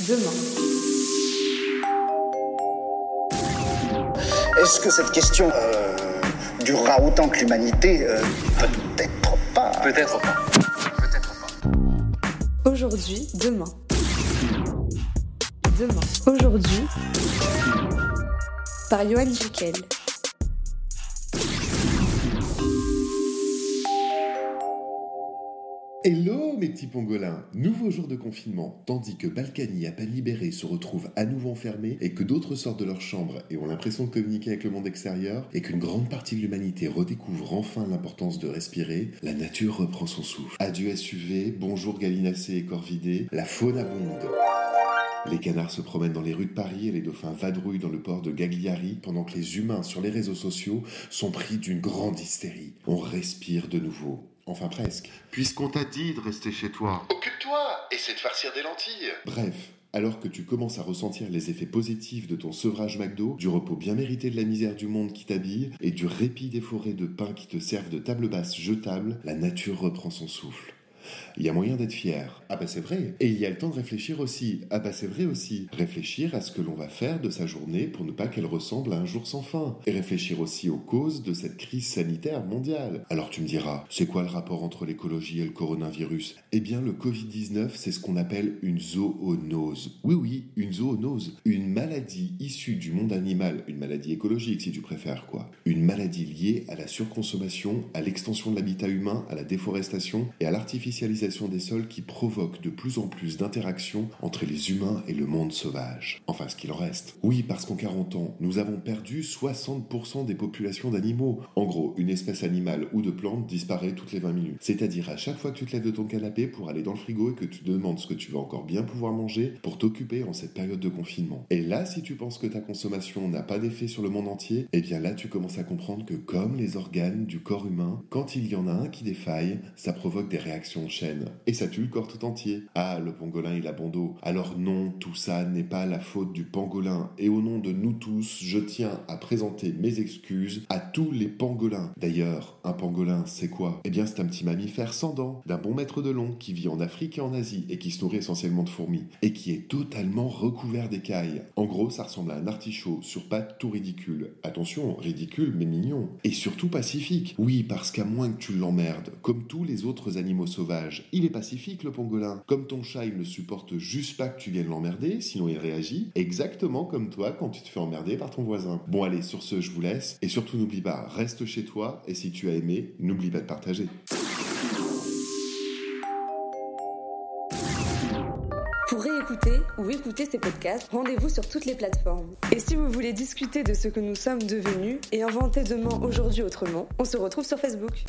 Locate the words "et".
32.00-32.12, 33.50-33.56, 35.52-35.62, 42.58-42.64, 46.86-46.92, 65.80-65.90, 73.20-73.28, 79.86-79.90, 85.40-85.44, 100.40-100.46, 105.06-105.12, 117.30-117.34, 121.50-121.60, 131.46-131.54, 137.18-137.28, 147.18-147.20, 147.68-147.78, 149.22-149.32, 156.24-156.32, 170.22-170.28, 172.06-172.14, 182.54-182.60, 185.12-185.22